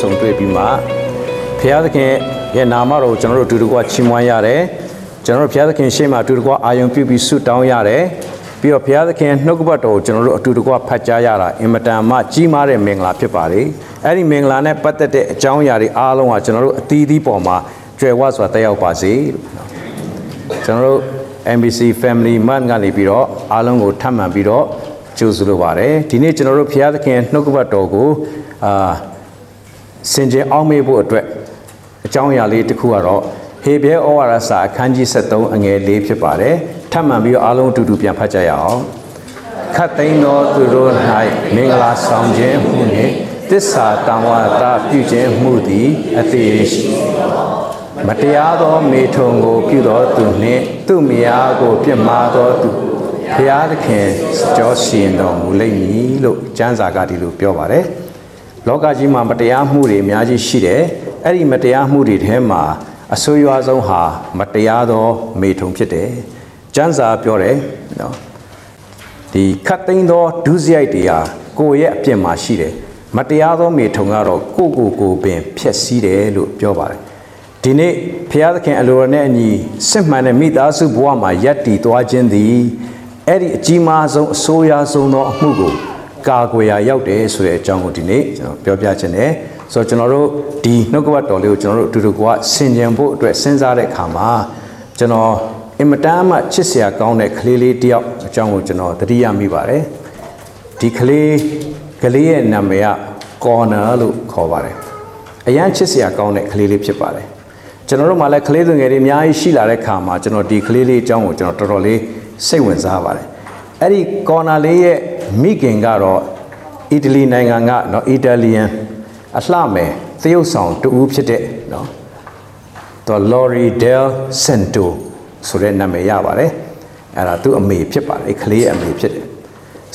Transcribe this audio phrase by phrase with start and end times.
[0.00, 0.62] ဆုံတွေ့ပြီးမှ
[1.60, 2.12] ဘုရားသခင်
[2.56, 4.60] ရဲ့နာမတော်ကိုကျွန်တော်တို့အတူတကွချီးမွမ်းရတယ်
[5.24, 8.02] ကျွန်တော်တို့ဘုရားသခင်ရှေ့မှာအတူတကွအာယုံပြုပြီးဆုတောင်းရတယ်
[8.60, 13.62] ပြီးတော့ဘုရားသခင်နှုတ်ကပတ်တော်ကိုကျွန်တော်တို့အတူတကွဖတ်ကြားရတာအင်မတန်မှကြီးမားတဲ့မင်္ဂလာဖြစ်ပါလေ
[14.04, 17.56] အဲ့ဒီမင်္ဂလာနဲ့ပတ်သက်တဲ့အကြောင်းအရာတွေအားလုံးကကျွန်တော်တို့အသီးသီးပေါ်မှာ
[18.00, 19.68] ကြွယ်ဝစွာတက်ရောက်ပါစေလို့
[20.64, 21.00] ကျွန်တော်တို့
[21.56, 24.64] MBC Family Month ကနေပြီးတော့အားလုံးကိုထပ်မံပြီးတော့
[25.18, 28.08] ကြိုဆိုလိုပါတယ်ဒီနေ့ကျွန်တော်တို့ဘုရားသခင်နှုတ်ကပတ်တော်ကို
[28.64, 28.92] အာ
[30.12, 31.24] စင်ကြယ်အောင်မေ့ဖို့အတွက်
[32.06, 33.22] အကြောင်းအရာလေးတစ်ခုကတော့
[33.64, 36.56] ဟေဘဲဩဝါဒစာအခန်းကြီး73အငယ်၄ဖြစ်ပါတယ်
[36.92, 38.80] ထပ်မံပြီးတော့အားလုံးအတူတူပြန်ဖတ်ကြရအောင်
[39.76, 40.92] ခတ်သိမ်းသောသူတို့၌
[41.54, 43.12] မင်္ဂလာဆောင်ခြင်းမှုနှင့်
[43.50, 45.88] တစ္ဆာတံဝါဒပြုခြင်းမှုသည်
[46.18, 46.84] အသေးရှိ
[48.06, 52.70] မတရားသောမေထုံကို ပြုသောသူနှင့်သူ့မယားကိုပြစ်မှားသောသူ
[53.34, 54.08] ဘုရားသခင်
[54.56, 57.84] ကြောရှင်တော်မူလိမ့်မည်လို့ကျမ်းစာကဒီလိုပြောပါတယ်
[58.66, 60.82] လောကကြီးမှာမတရားမှုတွေအများကြီးရှိတယ်
[61.24, 62.62] အဲ့ဒီမတရားမှုတွေထဲမှာ
[63.14, 64.00] အဆိုးရွားဆုံးဟာ
[64.38, 65.06] မတရားသော
[65.40, 66.08] မေထုံဖြစ်တယ်
[66.74, 67.56] ကျမ်းစာပြောတယ်
[68.00, 68.14] နော်
[69.32, 71.18] ဒီခတ်သိမ်းသောဒုစရိုက်တွေဟာ
[71.58, 72.72] ကိုယ့်ရဲ့အပြစ်မှာရှိတယ်
[73.16, 77.00] မတရားသောမေထုံကတော့ကိုယ့်ကိုယ်ကိုပင်ဖျက်ဆီးတယ်လို့ပြောပါတယ်
[77.62, 77.92] ဒီနေ့
[78.30, 79.50] ဘုရားသခင်အလိုတော်နဲ့အညီ
[79.88, 82.56] စစ်မှန်တဲ့မိသားစုဘဝမှာယက်တည်သွားခြင်းသည်
[83.28, 85.72] အဲ့ဒီအကြီးမားဆုံးအဆိုးရွားဆုံးသောအမှုကို
[86.28, 89.30] ကာကွယ်ရာရောက်တယ်ဆိုတဲ့အကြောင်းကိုဒီနေ့ကျွန်တော်ပြောပြခြင်းနဲ့
[89.72, 90.26] ဆိုတော့ကျွန်တော်တို့
[90.64, 94.28] ဒီနှုတ်ကပတ်တော်လေးကိုကျွန်တော်တို့အတူတူကဆင်ခြင်ဖို့အတွက်စဉ်းစားတဲ့အခါမှာ
[94.98, 95.32] ကျွန်တော်
[95.80, 99.82] အင်မတန်မှချစ်စရာကောင်းတဲ့ကလေးလေးတယောက်အကြောင်းကိုကျွန်တော်သတိရမိပါတယ်
[100.80, 101.34] ဒီကလေး
[102.02, 102.88] ကလေးရဲ့နာမည်က
[103.44, 104.76] corner လို့ခေါ်ပါတယ်
[105.48, 107.26] အရန်ချစ်စရာကောင်းတဲ့ကလေးလေးဖြစ်ပါတယ်
[107.88, 112.00] ကျွန်တော်တို့မှလည်းကလေးသူငယ်တွေအများကြီးရှိလာတဲ့ခါမှာကျွန်တော်ဒီကလေးလေးအကြောင်းကိုကျွန်တော်တော်တော်လေး
[112.46, 113.26] စိတ်ဝင်စားပါတယ်
[113.80, 114.96] အဲ့ဒီ corner လေးရဲ့
[115.42, 116.20] မိခင်ကတော့
[116.92, 118.68] အီတလီနိုင်ငံကနော်အီတလီယန်
[119.38, 119.90] အလှမယ်
[120.22, 121.86] သရုပ်ဆောင်တူဦးဖြစ်တဲ့နော်
[123.06, 124.08] သူလော်ရီဒဲလ်
[124.42, 124.90] စန်တို
[125.48, 126.50] ဆိုတဲ့နာမည်ရပါတယ်
[127.16, 129.26] အဲ့ဒါသူ့အမေဖြစ်ပါတယ်အဲ့ကလေးရဲ့အမေဖြစ်တယ်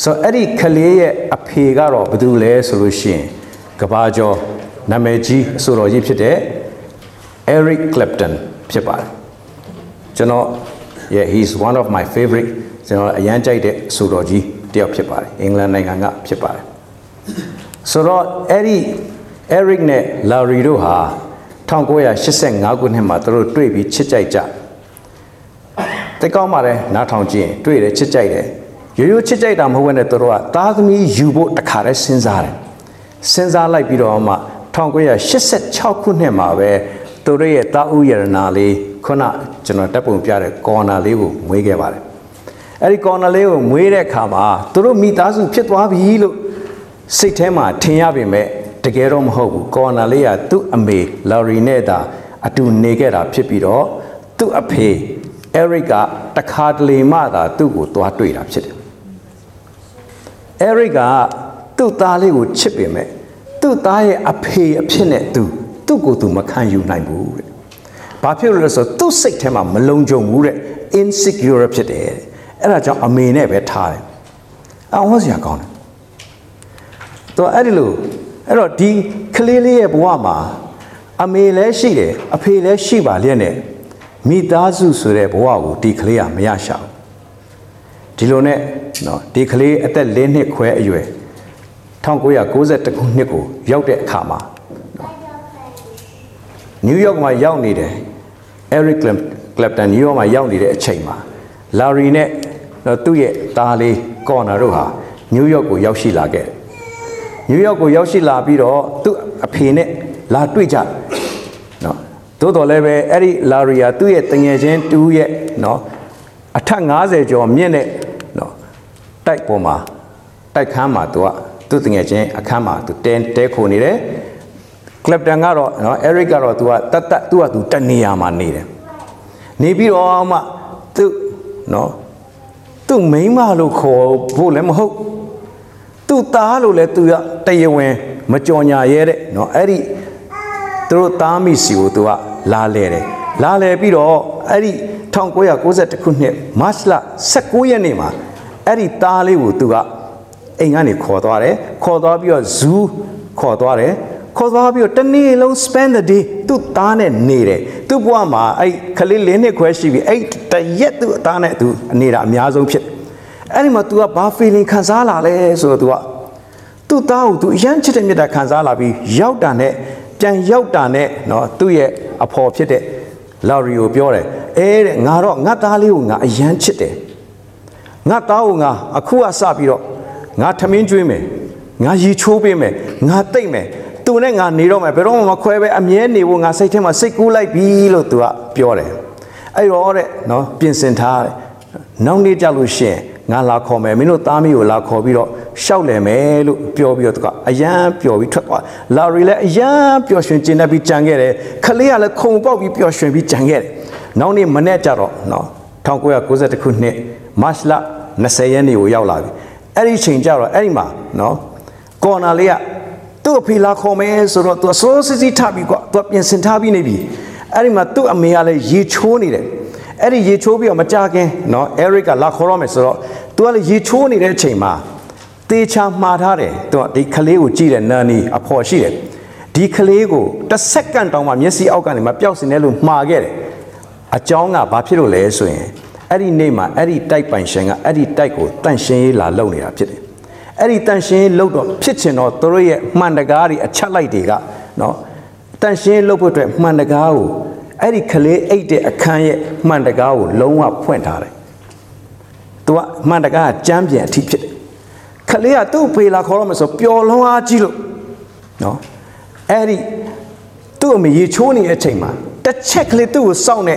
[0.03, 3.25] ဆိုတော့အဲ့ဒီကလေးရဲ့အဖေကတော့ဘယ်သူလဲဆိုလို့ရှိရင်
[3.81, 4.37] ကဘာကျော်
[4.91, 6.35] နာမည်ကြီးအဆိုတော်ကြီးဖြစ်တဲ့
[7.55, 8.33] Eric Clapton
[8.71, 9.07] ဖြစ်ပါတယ်
[10.17, 10.45] ကျွန်တော်
[11.15, 12.49] yeah he is one of my favorite
[12.87, 14.43] ကျွန်တော်အရန်ကြိုက်တဲ့အဆိုတော်ကြီး
[14.75, 16.63] တယောက်ဖြစ်ပါတယ်အင်္ဂလန်နိုင်ငံကဖြစ်ပါတယ်
[17.91, 18.77] ဆိုတော့အဲ့ဒီ
[19.57, 20.95] Eric နဲ့ Larry တို့ဟာ
[21.69, 24.37] 1985ခုနှစ်မှာသူတို့တွေ့ပြီးချစ်ကြိုက်ကြ
[26.19, 28.45] တိတ်ကောင်းပါတယ်နားထောင်ကြည့်ရင်တွေ့တယ်ချစ်ကြိုက်တယ်
[28.99, 32.55] ရိုးရိုးချစ်ကြိုက်တာမဟုတ်ဘဲနဲ့သူတို့ကသားသမီးယူဖို့တခါတည်းစဉ်းစားတယ်
[33.31, 34.35] စဉ်းစားလိုက်ပြီးတော့မှ
[34.75, 36.71] 1986ခုနှစ်မှာပဲ
[37.25, 38.73] သူတို့ရဲ့တာဥယရနာလေး
[39.05, 39.23] ခုန
[39.65, 42.04] ကျွန်တော်တက်ပုံပြတဲ့ကော်နာလေးကိုမွေးခဲ့ပါတယ်
[42.85, 46.35] အဲ့ဒီကော်နာလေးကိုမွေးတဲ့အခါမှာသူတို့မိသားစုဖြစ်သွားပြီလို့
[47.17, 48.47] စိတ်ထဲမှာထင်ရပေမဲ့
[48.83, 51.97] တကယ်တော့မဟုတ်ဘူးကော်နာလေးကသူ့အမေလာရီနဲ့သာ
[52.47, 53.85] အတူနေခဲ့တာဖြစ်ပြီးတော့
[54.37, 54.87] သူ့အဖေ
[55.55, 55.93] အဲရစ်က
[56.37, 58.75] တခါတလေမှသာသူ့ကိုသွားတွေ့တာဖြစ်တယ်
[60.61, 60.99] အဲရစ်က
[61.77, 63.07] သူ့သားလေးကိုချစ်ပေမဲ့
[63.61, 65.43] သူ့သားရဲ့အဖေအဖြစ်နဲ့သူ
[65.87, 67.47] သူ့ကိုယ်သူမခံယူနိုင်ဘူးတဲ့။
[68.23, 70.55] ဘာဖြစ်လို့လဲဆိုတော့သူ့စိတ်ထဲမှာမလုံခြုံဘူးတဲ့
[70.99, 72.25] insecure ဖြစ်တယ်တဲ့။
[72.65, 74.01] အဲ့ဒါကြောင့်အမေနဲ့ပဲထားတယ်။
[74.93, 75.69] အောင်ဟောစရာကောင်းတယ်။
[77.37, 77.91] တော့အဲ့ဒီလို
[78.47, 78.89] အဲ့တော့ဒီ
[79.35, 80.37] ကလေးလေးရဲ့ဘဝမှာ
[81.23, 83.55] အမေလည်းရှိတယ်အဖေလည်းရှိပါလျက်နဲ့
[84.29, 86.89] မိသားစုဆိုတဲ့ဘဝကိုဒီကလေးကမရရှာဘူး။
[88.17, 88.59] ဒီလိုနဲ့
[89.05, 91.05] နော်ဒီကလေးအသက်၄နှစ်ခွဲအရွယ်
[92.05, 94.39] 1992ခုနှစ်ကိုရောက်တဲ့အခါမှာ
[96.85, 97.93] နယူးယောက်မှာရောက်နေတယ်
[98.77, 98.97] Eric
[99.55, 101.15] Clapton နယူးယောက်မှာရောက်နေတဲ့အချိန်မှာ
[101.79, 102.27] Larry နဲ့
[102.85, 103.97] တော့သူ့ရဲ့သားလေး
[104.27, 104.85] ကော်နာတို့ဟာ
[105.33, 106.45] နယူးယောက်ကိုရောက်ရှိလာခဲ့
[107.49, 109.15] နယူးယောက်ကိုရောက်ရှိလာပြီးတော့သူ့
[109.45, 109.87] အဖေနဲ့
[110.33, 110.77] လာတွေ့ကြ
[111.83, 111.97] နော်
[112.39, 115.29] သို့တော်လည်းပဲအဲ့ဒီလာရီယာသူ့ရဲ့တငယ်ချင်းတူရဲ့
[115.63, 115.79] နော်
[116.57, 117.85] အထက်90ကျော်မြင့်တဲ့
[118.37, 118.51] နော်
[119.25, 119.75] တိုက်ပေါ်မှာ
[120.55, 121.27] တိုက်ခန်းမှာသူက
[121.69, 123.97] သူ့တငယ်ချင်းအခန်းမှာသူတဲတဲခိုနေတယ်
[125.05, 128.65] ကလပ်တန်ကတော့နော်အဲရစ်ကတော့သူကတတ်တတ်သူကသူတနေရာမှာနေတယ်
[129.61, 130.37] နေပြီးတော့မှ
[130.95, 131.05] သူ
[131.73, 131.89] နော်
[132.87, 134.93] သူ့မိန်းမလို့ခေါ်ဖို့လည်းမဟုတ်
[136.07, 137.13] သူ့သားလို့လည်းသူက
[137.47, 137.93] တရားဝင်
[138.31, 139.77] မကြော်ညာရဲတဲ့เนาะအဲ့ဒီ
[140.89, 142.09] သူတို့သားမိစီကိုသူက
[142.51, 143.05] လာလဲတယ်
[143.43, 144.17] လာလဲပြီးတော့
[144.51, 144.71] အဲ့ဒီ
[145.15, 146.93] 1992ခုနှစ်မတ်လ
[147.31, 148.09] 16ရက်နေ့မှာ
[148.67, 149.75] အဲ့ဒီသားလေးကိုသူက
[150.59, 152.87] အိမ်ကနေခေါ်သွားတယ်ခေါ်သွားပြီးတော့ဇူး
[153.39, 153.93] ခေါ်သွားတယ်
[154.38, 160.20] ခေါ်သွားပြီးတော့တနေ့လုံး spend the day သူ့သားနဲ့နေတယ်သူ့ဘဝမှာအဲ့ခလေးလေးနှစ်ခွဲရှိပြီအဲ့
[160.52, 161.66] တရက်သူ့အသားနဲ့သူ
[162.00, 162.84] နေတာအများဆုံးဖြစ်
[163.54, 165.94] အဲ့ဒီမှာ तू ကဘာ feeling ခံစားလာလဲဆိုတော့ तू က
[166.88, 169.72] သူ့သားကိုသူအရန်ချစ်တဲ့မြတ်တာခံစားလာပြီးရောက်တာနဲ့
[170.20, 171.90] ပြန်ရောက်တာနဲ့เนาะသူ့ရဲ့
[172.24, 172.82] အဖော်ဖြစ်တဲ့
[173.48, 174.24] လော်ရီကိုပြောတယ်
[174.58, 176.94] အဲတဲ့ငါတော့ငါသားလေးကိုငါအရန်ချစ်တယ်
[178.10, 179.82] ငါသားကိုငါအခုကစပြီးတော့
[180.40, 181.22] ငါထမင်းကျွေးမယ်
[181.84, 182.72] ငါရီချိုးပေးမယ်
[183.08, 183.66] ငါတိတ်မယ်
[184.05, 188.23] သူနဲ့ငါနေတော့မယ်ဘယ်တော့မှမခွဲပဲအမြဲနေဖို့ငါစိတ်ထဲမှာစိတ်ကူးလိုက်ပြီလို့သူက
[188.55, 188.89] ပြောတယ်
[189.57, 191.33] အဲ့တော့တဲ့နော်ပြင်ဆင်ထားတယ်
[192.05, 192.99] နောက်နေ့ကြလို့ရှိရင်
[193.31, 195.29] ငါလာခေါ်မယ်မင်းတို့သားမီးကိုလာခေါ်ပြီးတော့
[195.63, 198.63] ရှောက်လည်မယ်လို့ပြောပြီးတော့သူကအယမ်းပျော်ပြီးထွက်သွား
[198.95, 201.31] လာရီလည်းအယမ်းပျော်ရွှင်ကျင်တတ်ပြီးကြံခဲ့တယ်
[201.65, 203.69] ခလေးကလည်းခုံပေါက်ပြီးပျော်ရွှင်ပြီးကြံခဲ့တယ်
[204.19, 205.45] နောက်နေ့မနေ့ကြတော့နော်
[205.85, 206.95] 1992ခုနှစ်
[207.41, 207.71] မတ်လ
[208.23, 209.29] 20ရက်နေ့ကိုရောက်လာပြီ
[209.75, 210.85] အဲ့ဒီချိန်ကျတော့အဲ့ဒီမှာ
[211.19, 211.35] နော်
[212.03, 212.53] ကော်နာလေးက
[213.25, 216.97] သူ့အဖေလာခေါ်မယ်ဆိုတော့သူအစိုးစစ်စစ်ထပြီးကွာသူပြင်ဆင်ထားပြီးနေပြီ
[217.53, 219.45] အဲ့ဒီမှာသူ့အမေကလည်းရေချိုးနေတယ်
[220.01, 222.97] အဲ့ဒီရေချိုးပြီးတော့မကြခင်နော်အဲရစ်ကလာခေါ်ရမယ်ဆိုတော့
[223.35, 224.73] သူကလည်းရေချိုးနေတဲ့အချိန်မှာ
[225.49, 228.93] တေချာမှားထားတယ်သူကဒီကလေးကိုကြည့်တယ်နာနီအဖော်ရှိတယ်
[229.55, 233.33] ဒီကလေးကိုတစ်စက္ကန့်တောင်မှမျက်စိအောက်ကနေမပျောက်စင်တယ်လို့မှားခဲ့တယ်
[234.15, 235.65] အကြောင်းကဘာဖြစ်လို့လဲဆိုရင်
[236.11, 240.04] အဲ့ဒီနေ့မှာအဲ့ဒီတိုက်ပိုင်ရှင်ကအဲ့ဒီတိုက်ကိုတန့်ရှင်းရေးလာလုပ်နေတာဖြစ်တယ်
[240.59, 244.31] အဲ့ဒီတန့်ရှင်းလုပ်တော့ဖြစ်ချင်တော့သူတို့ရဲ့မှန်တကားတွေအချက်လိုက်တွေက
[244.81, 244.95] နော်
[245.61, 247.27] တန့်ရှင်းလုပ်ဖို့အတွက်မှန်တကားကို
[247.81, 249.37] အဲ့ဒီကလေးအိတ်တဲ့အခန်းရဲ့
[249.67, 251.33] မှန်တကားကိုလုံးဝဖွင့်ထားတယ်
[252.65, 252.79] သူက
[253.09, 254.51] မှန်တကားကကြမ်းပြန်အထိဖြစ်တယ်
[255.29, 257.75] ကလေးကသူ့ဖေလာခေါ်တော့မဆိုပျော်လွန်းအားကြီးလို့
[258.63, 258.77] နော်
[259.51, 259.77] အဲ့ဒီ
[260.79, 262.11] သူ့အမေရေချိုးနေတဲ့အချိန်မှာ
[262.45, 263.75] တစ်ချက်ကလေးသူ့ကိုစောင့်နေ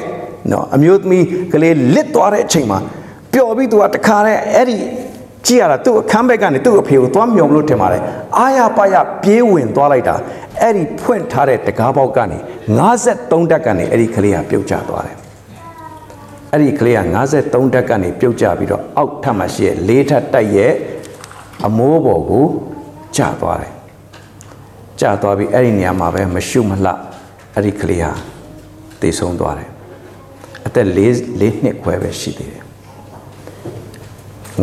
[0.50, 2.78] နော်အမျိုးသမီးကလေးလစ်သွားတဲ့အချိန်မှာ
[3.32, 4.76] ပျော်ပြီးသူကတခါတည်းအဲ့ဒီ
[5.48, 8.02] ကြည့်ရတာသူ့အခန်းဘက်ကနေသူ့အဖေကိုသွားမြော်မလို့ထင်ပါတယ်
[8.38, 10.14] အာရပါရပြေးဝင်သွားလိုက်တာ
[10.60, 12.38] အဲ့ဒီဖွင့်ထားတဲ့တကားပေါက်ကနေ
[12.94, 15.16] 53တက်ကနေအဲ့ဒီကလေးကပြုတ်ကျသွားတယ်
[16.52, 17.00] အဲ့ဒီကလေးက
[17.38, 20.72] 53တက်ကနေပြုတ်ကျပြီးတော့အောက်ထပ်မှာရှိတဲ့လေးထပ်တိုက်ရဲ့
[21.66, 22.46] အမိုးပေါ်ကို
[23.16, 23.72] ကျသွားတယ်
[25.00, 26.92] ကျသွားပြီးအဲ့ဒီနေရာမှာပဲမရှုမလှ
[27.54, 28.12] အဲ့ဒီကလေးဟာ
[29.00, 29.70] တည်ဆုံးသွားတယ်
[30.66, 31.00] အသက်၄
[31.40, 32.67] ၄နှစ်ခွဲပဲရှိသေးတယ်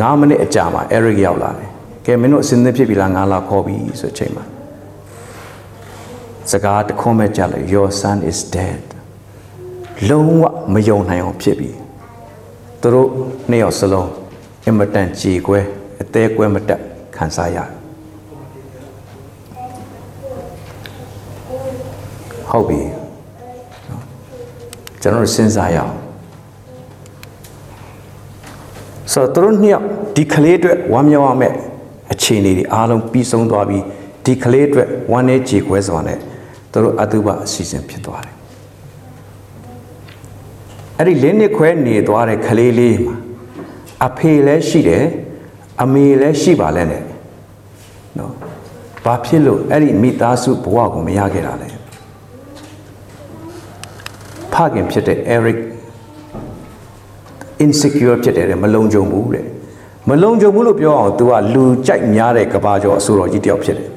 [0.01, 1.69] 9မိနစ်အကြာမှာ Eric ရောက်လာတယ်
[2.06, 4.45] ကဲမင်းတို့အစင်းသင်းဖြစ်ပြီလားငါလာခေါ်ပြီဆိုချိန်မှာ
[6.51, 8.83] စကားတခွန်းပဲကြားလိုက် your son is dead
[10.09, 10.44] လုံးဝ
[10.74, 11.71] မယုံနိုင်အောင်ဖြစ်ပြီ
[12.81, 13.09] သူတို့
[13.50, 14.12] နှစ်ယောက်စလုံး
[14.65, 15.59] အင်မတန်ကြေကွဲ
[16.01, 16.81] အသေးကွဲမတက်
[17.15, 17.57] ခံစားရ
[22.50, 22.81] ဟုတ်ပြီ
[25.01, 25.94] ကျွန်တော်စဉ်းစားရအောင်
[29.15, 29.85] ဆိုတော့သူတို့နှစ်ယောက်
[30.15, 31.56] ဒီကလေးအတွက်ဝမ်းမြောက်ရမယ့်
[32.13, 33.83] အခြေအနေတွေအားလုံးပြီးဆုံးသွားပြီး
[34.25, 36.19] ဒီကလေးအတွက်ဝမ်းနေကြေကွဲစွာနဲ့
[36.71, 38.35] သူတို့အတုပအစီအစဉ်ဖြစ်သွားတယ်
[40.97, 43.15] အဲ့ဒီလင်းနှစ်ခွဲနေသွားတဲ့ကလေးလေးမှာ
[44.07, 45.06] အဖေလည်းရှိတယ်
[45.83, 47.03] အမေလည်းရှိပါလဲနဲ့
[48.17, 48.33] နော်
[49.06, 51.69] ဘာဖြစ်လို့အဲ့ဒီမိသားစုဘဝကိုမရခဲ့တာလဲ
[54.53, 55.59] ဖခင်ဖြစ်တဲ့ Eric
[57.63, 59.46] insecure ဖြစ်တယ်မလုံခြုံဘူးတဲ့
[60.10, 63.90] မလုံခြုံဘူးလို့ပြောအောင် तू ကလူကြိုက်များတဲ့ကဘာကျော်အဆိုတော်ကြီးတယောက်ဖြစ်တယ်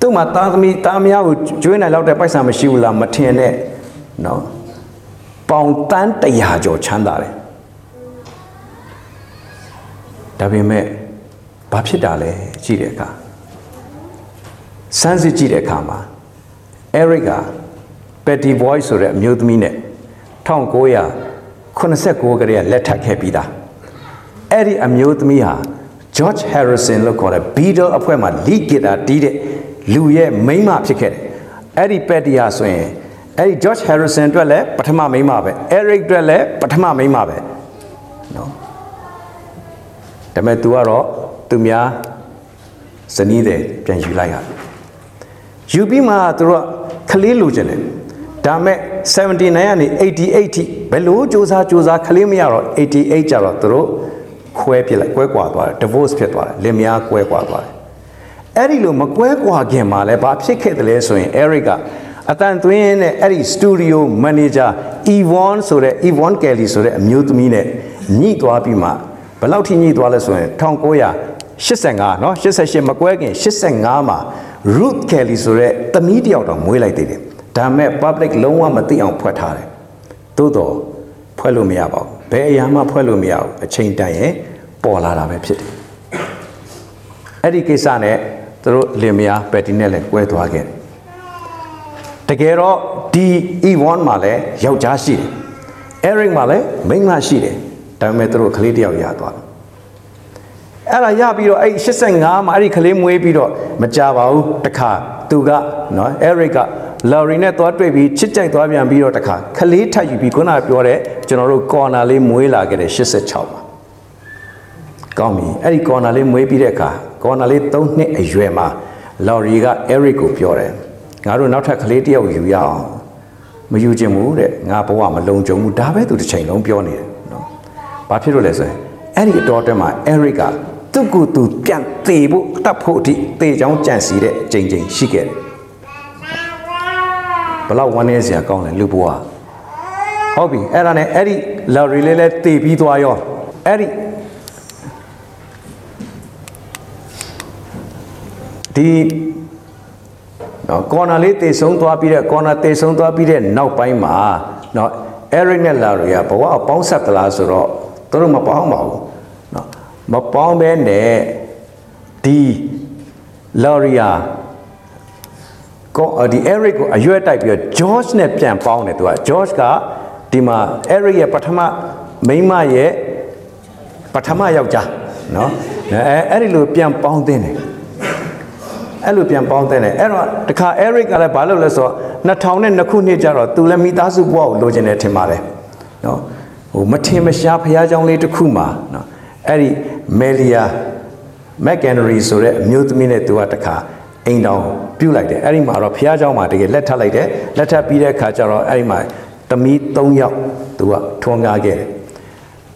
[0.00, 3.52] သူ့မှာသားသမီးသားမယားကိုကျွေးနိုင်လောက်တဲ့ပိုက်ဆံမရှိဘူးလားမထင်နဲ့
[4.24, 4.40] နော်
[5.50, 7.32] ပေါင်တန်း100ကျော်ချမ်းသာတယ်
[10.38, 10.84] ဒါပေမဲ့
[11.72, 12.30] ဘာဖြစ်တာလဲ
[12.64, 13.08] ကြည့်တဲ့အခါ
[15.00, 15.98] စမ်းစစ်ကြည့်တဲ့အခါမှာ
[17.00, 17.32] Eric က
[18.24, 19.74] Petty Boy ဆိုတဲ့အမျိုးသမီးနဲ့
[21.78, 23.48] 1989ကတည်းကလက်ထပ်ခဲ့ပြီးသား
[24.52, 25.54] အဲ့ဒီအမျိုးသမီးဟာ
[26.16, 29.34] George Harrison လို့ခေါ်တဲ့ Beatles အဖွဲ့မှာ lead guitar တီးတဲ့
[29.94, 31.20] လူရဲ့မိန်းမဖြစ်ခဲ့တယ်
[31.78, 32.86] အဲ့ဒီ Petty ဟာဆိုရင်
[33.38, 37.36] အဲ့ဒီ George Harrison အတွက်လည်းပထမမိန်းမပဲ Eric အတွက်လည်းပထမမိန်းမပဲ
[38.36, 38.50] နော်
[40.34, 41.04] ဒါပေမဲ့ तू ကတော့
[41.50, 41.86] သူများ
[43.16, 44.44] ဇနီးတဲ့ပြန်ယူလိုက်ရတယ်
[45.72, 46.62] ယူပြီးမှသူတို့
[47.10, 47.80] ကလေးလိုချင်တယ်
[48.45, 48.77] ဒါမဲ့
[49.15, 53.87] 79ကနေ88ထိဘယ်လိုစူးစမ်းစူးစမ်းကလေးမရတော့88ကျတော့သူတို့
[54.59, 57.71] ခွဲပြစ်လိုက်ကွဲကွာသွားတယ် divorce ဖြစ်သွားတယ်လင်မယားကွဲကွာသွားတယ်
[58.57, 61.69] အဲ့ဒီလိုမကွဲကွာခင်မှာလဲဘာဖြစ်ခဲ့တယ်လဲဆိုရင် Eric က
[62.31, 64.69] အတန်သွင်းနဲ့အဲ့ဒီ studio manager
[65.15, 67.65] Yvonne ဆိုတဲ့ Yvonne Kelly ဆိုတဲ့အမျိုးသမီးနဲ့
[68.19, 68.89] ညှိသွားပြီးမှ
[69.39, 73.33] ဘယ်လောက်ထိညှိသွားလဲဆိုရင်1985เนาะ88မကွဲခင်
[73.75, 74.17] 85မှာ
[74.75, 77.21] Ruth Kelly ဆိုတဲ့သမီးတယောက်တော့မွေးလိုက်သေးတယ်
[77.56, 79.68] ဒါမဲ့ public လုံးဝမသိအောင်ဖွက်ထားတယ်
[80.38, 80.74] သို့တော့
[81.38, 84.32] ဖွဲ့လို့မရပါဘူးဘယ်အရာမှဖွဲ့လို့မရဘူးအချိန်တန်ရင်
[84.84, 85.70] ပေါ်လာတာပဲဖြစ်တယ်
[87.42, 88.16] အဲ့ဒီကိစ္စနဲ့
[88.62, 90.66] သူတို့လင်မယားပက်တီနဲ့လည်းကွဲသွားခဲ့
[92.28, 92.76] တကယ်တော့
[93.14, 93.26] ဒီ
[93.70, 95.28] E1 မှာလည်းယောက်ျားရှိတယ်
[96.10, 97.56] Eric မှာလည်းမိန်းမရှိတယ်
[98.00, 99.44] ဒါပေမဲ့သူတို့ကလေးတယောက်ရသွားတယ်
[100.90, 101.72] အဲ့ဒါရပြီးတော့အဲ့
[102.10, 103.50] 85မှာအဲ့ဒီကလေးမွေးပြီးတော့
[103.82, 104.90] မကြပါဘူးတခါ
[105.30, 105.50] သူက
[105.96, 106.58] နော်အဲရစ်က
[107.10, 110.98] လော်ရီနဲ့သွားတွေ့ပြီးချစ်ကြိုက်သွားပြန်ပြီးတော့တခါကလေးထပ်ယူပြီးခုနကပြောတဲ့
[111.28, 113.60] ကျွန်တော်တို့ကော်နာလေးမွေးလာခဲ့တဲ့86မှာ
[115.18, 116.90] ကောင်းပြီအဲ့ဒီကော်နာလေးမွေးပြီးတဲ့အခါ
[117.22, 118.66] ကော်နာလေး3နှစ်အရွယ်မှာ
[119.26, 120.72] လော်ရီကအဲရစ်ကိုပြောတယ်
[121.26, 122.80] ငါတို့နောက်ထပ်ကလေးတစ်ယောက်ယူရအောင်
[123.72, 127.44] မယူချင်ဘူးတဲ့ငါဘဝမလုံခြုံဘူးဒါပဲသူတစ်ချိန်လုံးပြောနေတယ်နော်
[128.08, 128.76] ဘာဖြစ်လို့လဲဆိုရင်
[129.16, 130.42] အဲ့ဒီအတော်တဲမှာအဲရစ်က
[130.92, 135.45] သူ့ကိုယ်သူပြန်သေဖို့အသက်ဖို့အထိသေချောင်းကြံစီတဲ့အချိန်ချင်းရှိခဲ့တယ်
[137.68, 139.06] ဘလောက်ဝမ်းနည်းစရာကောင်းလဲလူဘဝ
[140.36, 141.34] ဟုတ်ပြီအဲ့ဒါနဲ့အဲ့ဒီ
[141.74, 143.16] လော်ရီလေးလဲသေပြီးသွားရော
[143.66, 143.86] အဲ့ဒီ
[148.76, 148.90] ဒီ
[150.68, 154.16] နော်ကော်နာလေးတေဆုံးသွားပြီးတဲ့ကော်နာတေဆုံးသွားပြီးတဲ့နောက်ပိုင်းမှာ
[154.76, 154.90] နော်
[155.34, 157.68] အဲရစ်နဲ့လာရီကဘဝအပေါင်းဆက်သလားဆိုတော့
[158.10, 159.00] သူတို့မပေါင်းပါဘူး
[159.54, 159.66] နော်
[160.12, 161.12] မပေါင်းဘဲနဲ့
[162.24, 162.38] ဒီ
[163.62, 164.45] လာရီယာကော
[166.33, 169.63] ဒီ Eric ကိုအရွက်တိုက်ပြီးတော့ George နဲ့ပြန်ပေါင်းတယ်သူက George က
[170.31, 170.57] ဒီမှာ
[170.95, 171.59] Eric ရဲ့ပထမ
[172.27, 172.89] မိန်းမရဲ့
[174.13, 174.87] ပထမယောက်ျား
[175.33, 175.49] เนาะ
[175.93, 177.55] အဲအဲ့ဒီလိုပြန်ပေါင်းတင်တယ်
[179.05, 181.93] အဲ့လိုပြန်ပေါင်းတဲ့တယ်အဲ့တော့တခါ Eric ကလည်းဘာလုပ်လဲဆိုတော့
[182.27, 185.41] 2002ခုနှစ်ကျတော့သူလည်းမိသားစုဘဝကိုလိုချင်တယ်ထင်ပါတယ်
[186.05, 186.19] နော်
[186.73, 189.05] ဟိုမထင်မရှားဖះเจ้าလေးတစ်ခုမှာနော်
[189.47, 189.69] အဲ့ဒီ
[190.19, 190.63] Melia
[191.65, 193.75] McHenry ဆိုတဲ့အမျိုးသမီးနဲ့သူကတခါ
[194.27, 194.63] အိမ်တော်
[194.99, 197.27] ပြုတ်လိုက်တယ်အဲ့ဒီမှာတော့ဖះเจ้าမှာတကယ်လက်ထပ်လိုက်တယ်
[197.57, 198.99] လက်ထပ်ပြီးတဲ့အခါကျတော့အဲ့ဒီမှာ
[199.49, 200.35] သမီး3ယောက်
[200.77, 201.87] သူကထွန်းကားခဲ့တယ်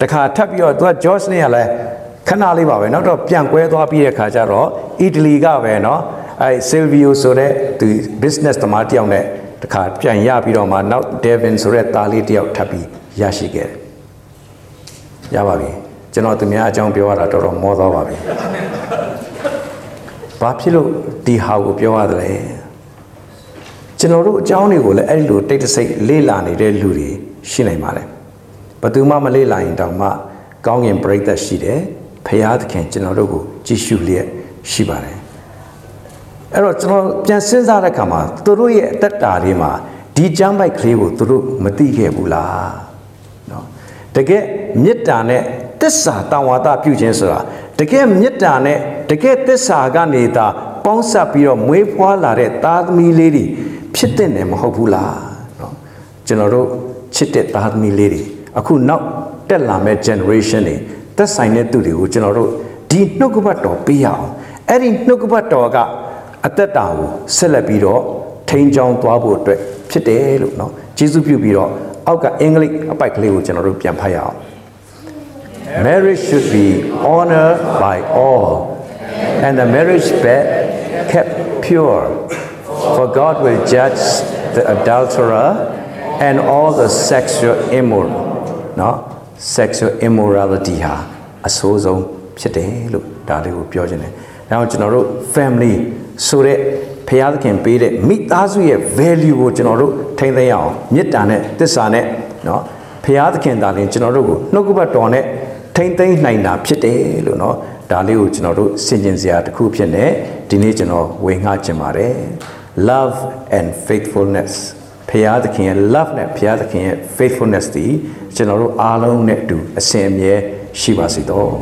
[0.00, 1.70] တခါထပ်ပြီးတော့သူက George နဲ့ကလည်း
[2.28, 4.68] ခဏလေးပါပဲနောက်တော့ပြန်ကွဲသွားပြီးတဲ့အခါကျတော့
[5.00, 6.00] အီတလီကပဲเนาะ
[6.42, 7.50] အဲ Silvio ဆိုတဲ့
[7.80, 7.86] သူ
[8.22, 9.24] business သမားတယောက်နဲ့
[9.62, 12.86] တခါပြန်ရပြီးတော့မှနောက် Devin ဆိုတဲ့သားလေးတယောက်ထပ်ပြီး
[13.20, 13.76] ရရှိခဲ့တယ်
[15.34, 15.70] ရပါပြီ
[16.12, 18.16] ကျွန်တော်သူများအကြောင်းပြောရတာတော်တော်မောသွားပါပြီ
[20.40, 20.88] ဘာဖြစ်လို့
[21.26, 22.32] ဒီဟာကိုပြောရတယ်လဲ
[23.98, 27.08] ကျွန်တော်တို့အကြောင်းတွေကိုလည်းအဲ့ဒီလိုတိတ်တဆိတ်လေ့လာနေတဲ့လူတွေ
[27.50, 28.06] ရှိနိုင်ပါတယ်
[28.80, 30.08] ဘယ်သူမှမလေ့လာရင်တောင်မှ
[30.66, 31.80] ကောင်းကင်ပြိသက်ရှိတယ်
[32.26, 34.26] ဖရာသခင်ကျွန်တော်တို့ကိုကြည့်ရှုလျက်
[34.70, 35.16] ရှိပါတယ်
[36.54, 39.70] အဲ့တော့ကျွန်တော်ပြန်စဉ်းစားတဲ့အခါမှာသူတို့ရဲ့အသက်တာလေးမှာ
[40.16, 42.70] ဒီကျမ်းပိုက်ကလေးကိုသူတို့မသိခဲ့ဘူးလား
[43.48, 43.64] เนาะ
[44.14, 44.42] တကယ်
[44.82, 45.42] မေတ္တာနဲ့
[45.80, 47.40] တစ္ဆာတန်ဝါဒပြုခြင်းဆိုတာ
[47.78, 48.78] တကယ်မေတ္တာနဲ့
[49.10, 50.46] တကယ်တစ္ဆာကနေသာ
[50.84, 53.44] ပေါင်းစပ်ပြီးတော့မွေးဖွားလာတဲ့သားသမီးလေးတွေ
[53.96, 55.14] ဖြစ်တဲ့နယ်မဟုတ်ဘူးလား
[55.58, 55.72] เนาะ
[56.26, 56.68] ကျွန်တော်တို့
[57.14, 58.22] ချစ်တဲ့သားသမီးလေးတွေ
[58.58, 59.04] အခုနောက်
[59.48, 60.76] တက်လာမဲ့ generation တွေ
[61.16, 62.50] သက်ဆိုင်တဲ့သူတွေကိုကျွန်တော်တို့
[62.90, 64.24] ဒီနှုတ်ကပတ်တော်ပေးရအောင်
[64.68, 65.76] အဲ့ဒီနှုတ်ကပတ်တော်က
[66.46, 68.02] အသက်တာကိုဆက်လက်ပြီးတော့
[68.50, 71.70] ထိန်းချောင်းသွားဖို့အတွက်ဖြစ်တယ်လို့เนาะကျေးဇူးပြုပြီးတော့
[72.06, 74.34] အောက်ကအင်္ဂလိပ်အပိုက်ကလေးကိုကျွန်တော်တို့ပြန်ဖတ်ရအောင်
[75.86, 76.68] Marriage should be
[77.12, 78.50] honored by all
[79.44, 80.44] and the marriage bed
[81.10, 81.30] kept
[81.66, 82.28] pure
[82.94, 84.02] for God will judge
[84.56, 85.48] the adulterer
[86.20, 88.22] and all the sexual immoral
[88.78, 88.94] เนาะ
[89.56, 90.94] sexual immorality ဟာ
[91.46, 92.02] အဆိုးဆုံး
[92.38, 94.12] ဖြစ်တယ်လို့ဒါလေးကိုပြောခြင်းတယ်။
[94.50, 95.74] ဒါကြောင့်ကျွန်တော်တို့ family
[96.26, 96.58] ဆိုတဲ့
[97.08, 102.04] ဖျားသခင်ပေးတဲ့မိသားစုရဲ့ value ကိုကျွန်တော်တို့ထိန်းသိမ်းရအောင်မေတ္တာနဲ့တစ္ဆာနဲ့
[102.44, 102.60] เนาะ
[103.04, 105.24] ဖျားသခင်သာလျှင်ကျွန်တော်တို့ကိုနှုတ်ကပတ်တော်နဲ့
[105.76, 107.54] ထိန်းသိမ်းနိုင်တာဖြစ်တယ်လို့เนาะ
[107.90, 110.06] ဒါလေးကိုကျွန်တော်တို့ဆင်ခြင်စရာတစ်ခုဖြစ်နေ
[110.50, 112.14] ဒီနေ့ကျွန်တော်ဝေငှချင်ပါတယ်
[112.88, 113.16] love
[113.58, 114.52] and faithfulness
[115.08, 117.86] ဖရာသခင်ရဲ့ love နဲ့ဖရာသခင်ရဲ့ faithfulness ဒီ
[118.36, 120.34] ကျွန်တော်တို့အားလုံးနဲ့အတူအစဉ်အမြဲ
[120.80, 121.52] ရှိပါစေတော့